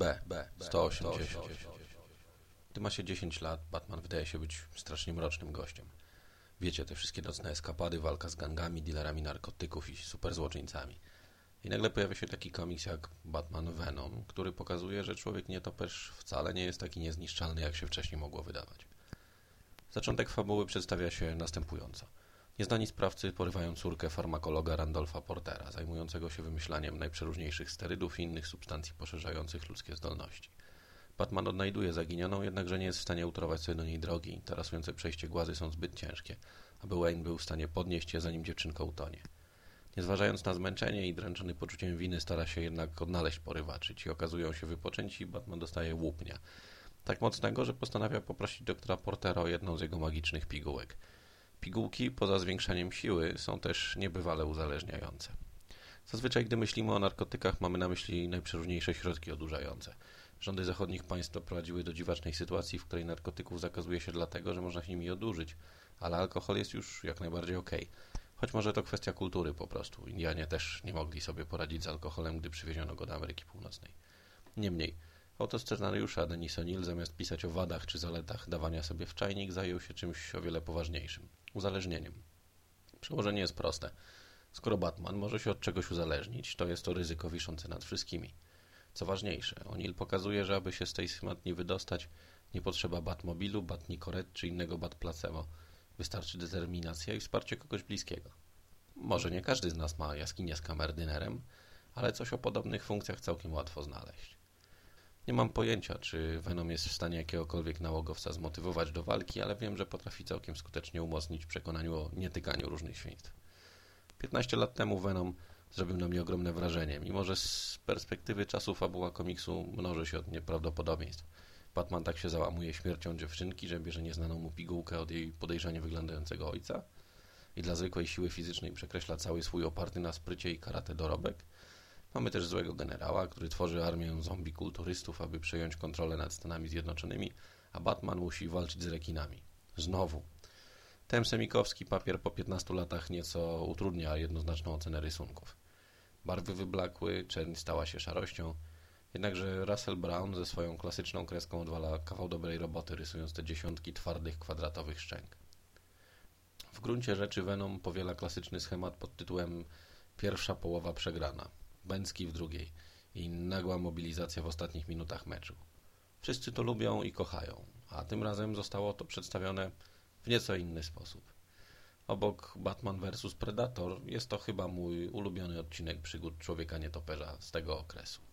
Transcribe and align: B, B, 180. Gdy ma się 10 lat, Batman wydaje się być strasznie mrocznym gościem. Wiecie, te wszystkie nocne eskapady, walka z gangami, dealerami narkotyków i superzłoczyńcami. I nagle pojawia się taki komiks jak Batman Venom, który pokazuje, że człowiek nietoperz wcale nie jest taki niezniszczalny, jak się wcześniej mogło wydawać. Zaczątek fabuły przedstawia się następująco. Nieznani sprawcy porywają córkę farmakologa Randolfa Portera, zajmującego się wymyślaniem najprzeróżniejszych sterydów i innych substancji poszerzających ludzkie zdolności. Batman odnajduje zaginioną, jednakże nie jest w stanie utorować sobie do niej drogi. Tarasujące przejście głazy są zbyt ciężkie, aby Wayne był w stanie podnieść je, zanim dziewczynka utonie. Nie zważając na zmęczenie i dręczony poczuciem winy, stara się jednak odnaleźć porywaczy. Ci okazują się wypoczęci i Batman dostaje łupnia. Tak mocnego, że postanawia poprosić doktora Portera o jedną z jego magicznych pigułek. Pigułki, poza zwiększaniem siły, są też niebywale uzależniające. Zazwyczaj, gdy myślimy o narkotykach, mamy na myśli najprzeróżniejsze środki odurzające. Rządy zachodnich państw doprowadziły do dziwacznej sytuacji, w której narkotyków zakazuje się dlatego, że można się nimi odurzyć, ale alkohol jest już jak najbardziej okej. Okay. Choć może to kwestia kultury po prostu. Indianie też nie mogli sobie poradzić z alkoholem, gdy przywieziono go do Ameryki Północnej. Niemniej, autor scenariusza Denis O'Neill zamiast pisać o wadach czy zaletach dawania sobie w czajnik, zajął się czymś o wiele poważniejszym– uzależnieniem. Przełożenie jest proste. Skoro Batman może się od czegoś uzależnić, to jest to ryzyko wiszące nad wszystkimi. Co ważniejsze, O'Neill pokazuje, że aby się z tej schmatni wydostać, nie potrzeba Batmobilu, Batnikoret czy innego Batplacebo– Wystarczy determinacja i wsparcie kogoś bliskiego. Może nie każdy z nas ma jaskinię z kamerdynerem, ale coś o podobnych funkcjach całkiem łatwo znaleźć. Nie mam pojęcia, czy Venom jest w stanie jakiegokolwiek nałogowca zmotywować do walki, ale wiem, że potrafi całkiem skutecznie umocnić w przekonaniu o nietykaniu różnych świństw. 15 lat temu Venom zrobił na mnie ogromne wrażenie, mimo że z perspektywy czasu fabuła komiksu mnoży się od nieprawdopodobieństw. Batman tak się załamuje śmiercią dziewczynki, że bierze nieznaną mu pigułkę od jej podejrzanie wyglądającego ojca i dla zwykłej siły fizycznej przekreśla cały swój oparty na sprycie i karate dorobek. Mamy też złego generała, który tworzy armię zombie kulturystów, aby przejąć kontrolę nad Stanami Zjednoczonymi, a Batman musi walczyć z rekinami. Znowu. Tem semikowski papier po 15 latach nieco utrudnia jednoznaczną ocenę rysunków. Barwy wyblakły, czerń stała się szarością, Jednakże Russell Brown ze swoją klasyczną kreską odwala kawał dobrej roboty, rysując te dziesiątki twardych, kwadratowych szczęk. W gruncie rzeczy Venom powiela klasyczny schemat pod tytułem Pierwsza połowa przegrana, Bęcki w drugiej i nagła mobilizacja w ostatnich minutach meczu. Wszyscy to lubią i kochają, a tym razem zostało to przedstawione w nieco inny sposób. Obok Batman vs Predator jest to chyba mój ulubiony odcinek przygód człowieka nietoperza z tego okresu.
B, 0.00 0.20
B, 0.26 0.48
180. 0.60 1.46
Gdy 2.70 2.80
ma 2.80 2.90
się 2.90 3.04
10 3.04 3.40
lat, 3.40 3.60
Batman 3.70 4.00
wydaje 4.00 4.26
się 4.26 4.38
być 4.38 4.62
strasznie 4.76 5.12
mrocznym 5.12 5.52
gościem. 5.52 5.86
Wiecie, 6.60 6.84
te 6.84 6.94
wszystkie 6.94 7.22
nocne 7.22 7.50
eskapady, 7.50 8.00
walka 8.00 8.28
z 8.28 8.34
gangami, 8.34 8.82
dealerami 8.82 9.22
narkotyków 9.22 9.90
i 9.90 9.96
superzłoczyńcami. 9.96 11.00
I 11.64 11.68
nagle 11.68 11.90
pojawia 11.90 12.14
się 12.14 12.26
taki 12.26 12.50
komiks 12.50 12.86
jak 12.86 13.08
Batman 13.24 13.72
Venom, 13.72 14.24
który 14.26 14.52
pokazuje, 14.52 15.04
że 15.04 15.14
człowiek 15.14 15.48
nietoperz 15.48 16.12
wcale 16.16 16.54
nie 16.54 16.64
jest 16.64 16.80
taki 16.80 17.00
niezniszczalny, 17.00 17.60
jak 17.60 17.76
się 17.76 17.86
wcześniej 17.86 18.20
mogło 18.20 18.42
wydawać. 18.42 18.86
Zaczątek 19.92 20.30
fabuły 20.30 20.66
przedstawia 20.66 21.10
się 21.10 21.34
następująco. 21.34 22.06
Nieznani 22.60 22.86
sprawcy 22.86 23.32
porywają 23.32 23.74
córkę 23.74 24.10
farmakologa 24.10 24.76
Randolfa 24.76 25.20
Portera, 25.20 25.72
zajmującego 25.72 26.30
się 26.30 26.42
wymyślaniem 26.42 26.98
najprzeróżniejszych 26.98 27.70
sterydów 27.70 28.20
i 28.20 28.22
innych 28.22 28.46
substancji 28.46 28.94
poszerzających 28.98 29.68
ludzkie 29.68 29.96
zdolności. 29.96 30.50
Batman 31.18 31.48
odnajduje 31.48 31.92
zaginioną, 31.92 32.42
jednakże 32.42 32.78
nie 32.78 32.84
jest 32.84 32.98
w 32.98 33.02
stanie 33.02 33.26
utorować 33.26 33.60
sobie 33.60 33.76
do 33.76 33.84
niej 33.84 33.98
drogi. 33.98 34.42
Tarasujące 34.44 34.92
przejście 34.92 35.28
głazy 35.28 35.56
są 35.56 35.70
zbyt 35.70 35.94
ciężkie, 35.94 36.36
aby 36.80 36.96
Wayne 36.96 37.22
był 37.22 37.38
w 37.38 37.42
stanie 37.42 37.68
podnieść 37.68 38.14
je, 38.14 38.20
zanim 38.20 38.44
dziewczynka 38.44 38.84
utonie. 38.84 39.22
Nie 39.96 40.02
zważając 40.02 40.44
na 40.44 40.54
zmęczenie 40.54 41.08
i 41.08 41.14
dręczony 41.14 41.54
poczuciem 41.54 41.98
winy, 41.98 42.20
stara 42.20 42.46
się 42.46 42.60
jednak 42.60 43.02
odnaleźć 43.02 43.38
porywaczy. 43.38 43.94
Ci 43.94 44.10
okazują 44.10 44.52
się 44.52 44.66
wypoczęci 44.66 45.24
i 45.24 45.26
Batman 45.26 45.58
dostaje 45.58 45.94
łupnia. 45.94 46.38
Tak 47.04 47.20
mocnego, 47.20 47.64
że 47.64 47.74
postanawia 47.74 48.20
poprosić 48.20 48.62
doktora 48.62 48.96
Portera 48.96 49.42
o 49.42 49.48
jedną 49.48 49.76
z 49.76 49.80
jego 49.80 49.98
magicznych 49.98 50.46
pigułek. 50.46 50.96
Pigułki, 51.60 52.10
poza 52.10 52.38
zwiększaniem 52.38 52.92
siły, 52.92 53.34
są 53.36 53.60
też 53.60 53.96
niebywale 53.96 54.46
uzależniające. 54.46 55.32
Zazwyczaj, 56.06 56.44
gdy 56.44 56.56
myślimy 56.56 56.92
o 56.92 56.98
narkotykach, 56.98 57.60
mamy 57.60 57.78
na 57.78 57.88
myśli 57.88 58.28
najprzeróżniejsze 58.28 58.94
środki 58.94 59.32
odurzające. 59.32 59.94
Rządy 60.40 60.64
zachodnich 60.64 61.04
państw 61.04 61.32
doprowadziły 61.32 61.84
do 61.84 61.92
dziwacznej 61.92 62.34
sytuacji, 62.34 62.78
w 62.78 62.84
której 62.84 63.04
narkotyków 63.04 63.60
zakazuje 63.60 64.00
się 64.00 64.12
dlatego, 64.12 64.54
że 64.54 64.60
można 64.60 64.82
się 64.82 64.90
nimi 64.92 65.10
odurzyć, 65.10 65.56
ale 66.00 66.16
alkohol 66.16 66.56
jest 66.56 66.74
już 66.74 67.04
jak 67.04 67.20
najbardziej 67.20 67.56
okej. 67.56 67.80
Okay. 67.80 68.20
Choć 68.36 68.54
może 68.54 68.72
to 68.72 68.82
kwestia 68.82 69.12
kultury 69.12 69.54
po 69.54 69.66
prostu. 69.66 70.06
Indianie 70.06 70.46
też 70.46 70.80
nie 70.84 70.92
mogli 70.92 71.20
sobie 71.20 71.44
poradzić 71.44 71.82
z 71.82 71.86
alkoholem, 71.86 72.38
gdy 72.38 72.50
przywieziono 72.50 72.94
go 72.94 73.06
do 73.06 73.14
Ameryki 73.14 73.44
Północnej. 73.44 73.90
Niemniej, 74.56 74.94
autor 75.40 75.60
scenariusza 75.60 76.26
Denis 76.26 76.58
O'Neill 76.58 76.84
zamiast 76.84 77.16
pisać 77.16 77.44
o 77.44 77.50
wadach 77.50 77.86
czy 77.86 77.98
zaletach 77.98 78.48
dawania 78.48 78.82
sobie 78.82 79.06
w 79.06 79.14
czajnik, 79.14 79.52
zajął 79.52 79.80
się 79.80 79.94
czymś 79.94 80.34
o 80.34 80.40
wiele 80.40 80.60
poważniejszym– 80.60 81.28
uzależnieniem. 81.54 82.22
Przełożenie 83.00 83.40
jest 83.40 83.56
proste. 83.56 83.90
Skoro 84.52 84.78
Batman 84.78 85.16
może 85.16 85.38
się 85.38 85.50
od 85.50 85.60
czegoś 85.60 85.90
uzależnić, 85.90 86.56
to 86.56 86.68
jest 86.68 86.84
to 86.84 86.94
ryzyko 86.94 87.30
wiszące 87.30 87.68
nad 87.68 87.84
wszystkimi. 87.84 88.34
Co 88.94 89.06
ważniejsze, 89.06 89.56
O'Neill 89.56 89.94
pokazuje, 89.94 90.44
że 90.44 90.56
aby 90.56 90.72
się 90.72 90.86
z 90.86 90.92
tej 90.92 91.08
schmatni 91.08 91.54
wydostać, 91.54 92.08
nie 92.54 92.62
potrzeba 92.62 93.00
Batmobilu, 93.00 93.62
Batnikoret 93.62 94.32
czy 94.32 94.46
innego 94.46 94.78
Batplacebo– 94.78 95.46
Wystarczy 96.00 96.38
determinacja 96.38 97.14
i 97.14 97.20
wsparcie 97.20 97.56
kogoś 97.56 97.82
bliskiego. 97.82 98.30
Może 98.96 99.30
nie 99.30 99.40
każdy 99.40 99.70
z 99.70 99.76
nas 99.76 99.98
ma 99.98 100.16
jaskinię 100.16 100.56
z 100.56 100.60
kamerdynerem, 100.60 101.42
ale 101.94 102.12
coś 102.12 102.32
o 102.32 102.38
podobnych 102.38 102.84
funkcjach 102.84 103.20
całkiem 103.20 103.52
łatwo 103.52 103.82
znaleźć. 103.82 104.36
Nie 105.28 105.34
mam 105.34 105.48
pojęcia, 105.48 105.98
czy 105.98 106.40
Venom 106.40 106.70
jest 106.70 106.88
w 106.88 106.92
stanie 106.92 107.16
jakiegokolwiek 107.16 107.80
nałogowca 107.80 108.32
zmotywować 108.32 108.92
do 108.92 109.02
walki, 109.02 109.42
ale 109.42 109.56
wiem, 109.56 109.76
że 109.76 109.86
potrafi 109.86 110.24
całkiem 110.24 110.56
skutecznie 110.56 111.02
umocnić 111.02 111.44
w 111.44 111.48
przekonaniu 111.48 111.94
o 111.94 112.10
nietykaniu 112.16 112.68
różnych 112.68 112.96
świństw. 112.96 113.32
15 114.18 114.56
lat 114.56 114.74
temu 114.74 114.98
Venom 114.98 115.34
zrobił 115.70 115.96
na 115.96 116.08
mnie 116.08 116.22
ogromne 116.22 116.52
wrażenie, 116.52 117.00
mimo 117.00 117.24
że 117.24 117.36
z 117.36 117.78
perspektywy 117.86 118.46
czasu 118.46 118.74
fabuła 118.74 119.10
komiksu 119.10 119.72
mnoży 119.76 120.06
się 120.06 120.18
od 120.18 120.28
nieprawdopodobieństw. 120.28 121.24
Batman 121.74 122.04
tak 122.04 122.18
się 122.18 122.28
załamuje 122.28 122.74
śmiercią 122.74 123.16
dziewczynki, 123.16 123.68
że 123.68 123.80
bierze 123.80 124.02
nieznaną 124.02 124.38
mu 124.38 124.50
pigułkę 124.50 124.98
od 124.98 125.10
jej 125.10 125.32
podejrzanie 125.32 125.80
wyglądającego 125.80 126.50
ojca 126.50 126.82
i 127.56 127.62
dla 127.62 127.74
zwykłej 127.74 128.06
siły 128.06 128.28
fizycznej 128.28 128.72
przekreśla 128.72 129.16
cały 129.16 129.42
swój 129.42 129.64
oparty 129.64 130.00
na 130.00 130.12
sprycie 130.12 130.50
i 130.50 130.58
karate 130.58 130.94
dorobek. 130.94 131.44
Mamy 132.14 132.30
też 132.30 132.46
złego 132.46 132.74
generała, 132.74 133.26
który 133.26 133.48
tworzy 133.48 133.84
armię 133.84 134.22
zombie 134.22 134.52
kulturystów, 134.52 135.20
aby 135.20 135.40
przejąć 135.40 135.76
kontrolę 135.76 136.16
nad 136.16 136.32
Stanami 136.32 136.68
Zjednoczonymi, 136.68 137.32
a 137.72 137.80
Batman 137.80 138.18
musi 138.18 138.48
walczyć 138.48 138.82
z 138.82 138.86
rekinami. 138.86 139.42
Znowu. 139.76 140.22
Tem 141.06 141.24
semikowski 141.24 141.84
papier 141.84 142.20
po 142.20 142.30
15 142.30 142.74
latach 142.74 143.10
nieco 143.10 143.64
utrudnia 143.64 144.16
jednoznaczną 144.16 144.74
ocenę 144.74 145.00
rysunków. 145.00 145.56
Barwy 146.24 146.54
wyblakły, 146.54 147.24
czerń 147.28 147.54
stała 147.54 147.86
się 147.86 148.00
szarością, 148.00 148.54
Jednakże 149.14 149.64
Russell 149.64 149.96
Brown 149.96 150.34
ze 150.34 150.46
swoją 150.46 150.76
klasyczną 150.76 151.26
kreską 151.26 151.60
odwala 151.60 151.98
kawał 151.98 152.28
dobrej 152.28 152.58
roboty, 152.58 152.96
rysując 152.96 153.32
te 153.32 153.44
dziesiątki 153.44 153.92
twardych, 153.92 154.38
kwadratowych 154.38 155.00
szczęk. 155.00 155.36
W 156.72 156.80
gruncie 156.80 157.16
rzeczy 157.16 157.42
Venom 157.42 157.80
powiela 157.80 158.14
klasyczny 158.14 158.60
schemat 158.60 158.94
pod 158.94 159.16
tytułem 159.16 159.64
Pierwsza 160.16 160.54
połowa 160.54 160.92
przegrana, 160.92 161.50
Bęcki 161.84 162.26
w 162.26 162.32
drugiej 162.32 162.72
i 163.14 163.28
nagła 163.28 163.78
mobilizacja 163.78 164.42
w 164.42 164.46
ostatnich 164.46 164.88
minutach 164.88 165.26
meczu. 165.26 165.54
Wszyscy 166.20 166.52
to 166.52 166.62
lubią 166.62 167.02
i 167.02 167.12
kochają, 167.12 167.64
a 167.88 168.04
tym 168.04 168.22
razem 168.22 168.56
zostało 168.56 168.92
to 168.92 169.04
przedstawione 169.04 169.70
w 170.22 170.28
nieco 170.28 170.56
inny 170.56 170.82
sposób. 170.82 171.32
Obok 172.06 172.54
Batman 172.56 173.00
vs 173.00 173.34
Predator 173.34 174.00
jest 174.06 174.28
to 174.28 174.38
chyba 174.38 174.68
mój 174.68 175.08
ulubiony 175.08 175.60
odcinek 175.60 176.02
przygód 176.02 176.38
człowieka 176.38 176.78
nietoperza 176.78 177.36
z 177.40 177.50
tego 177.50 177.78
okresu. 177.78 178.29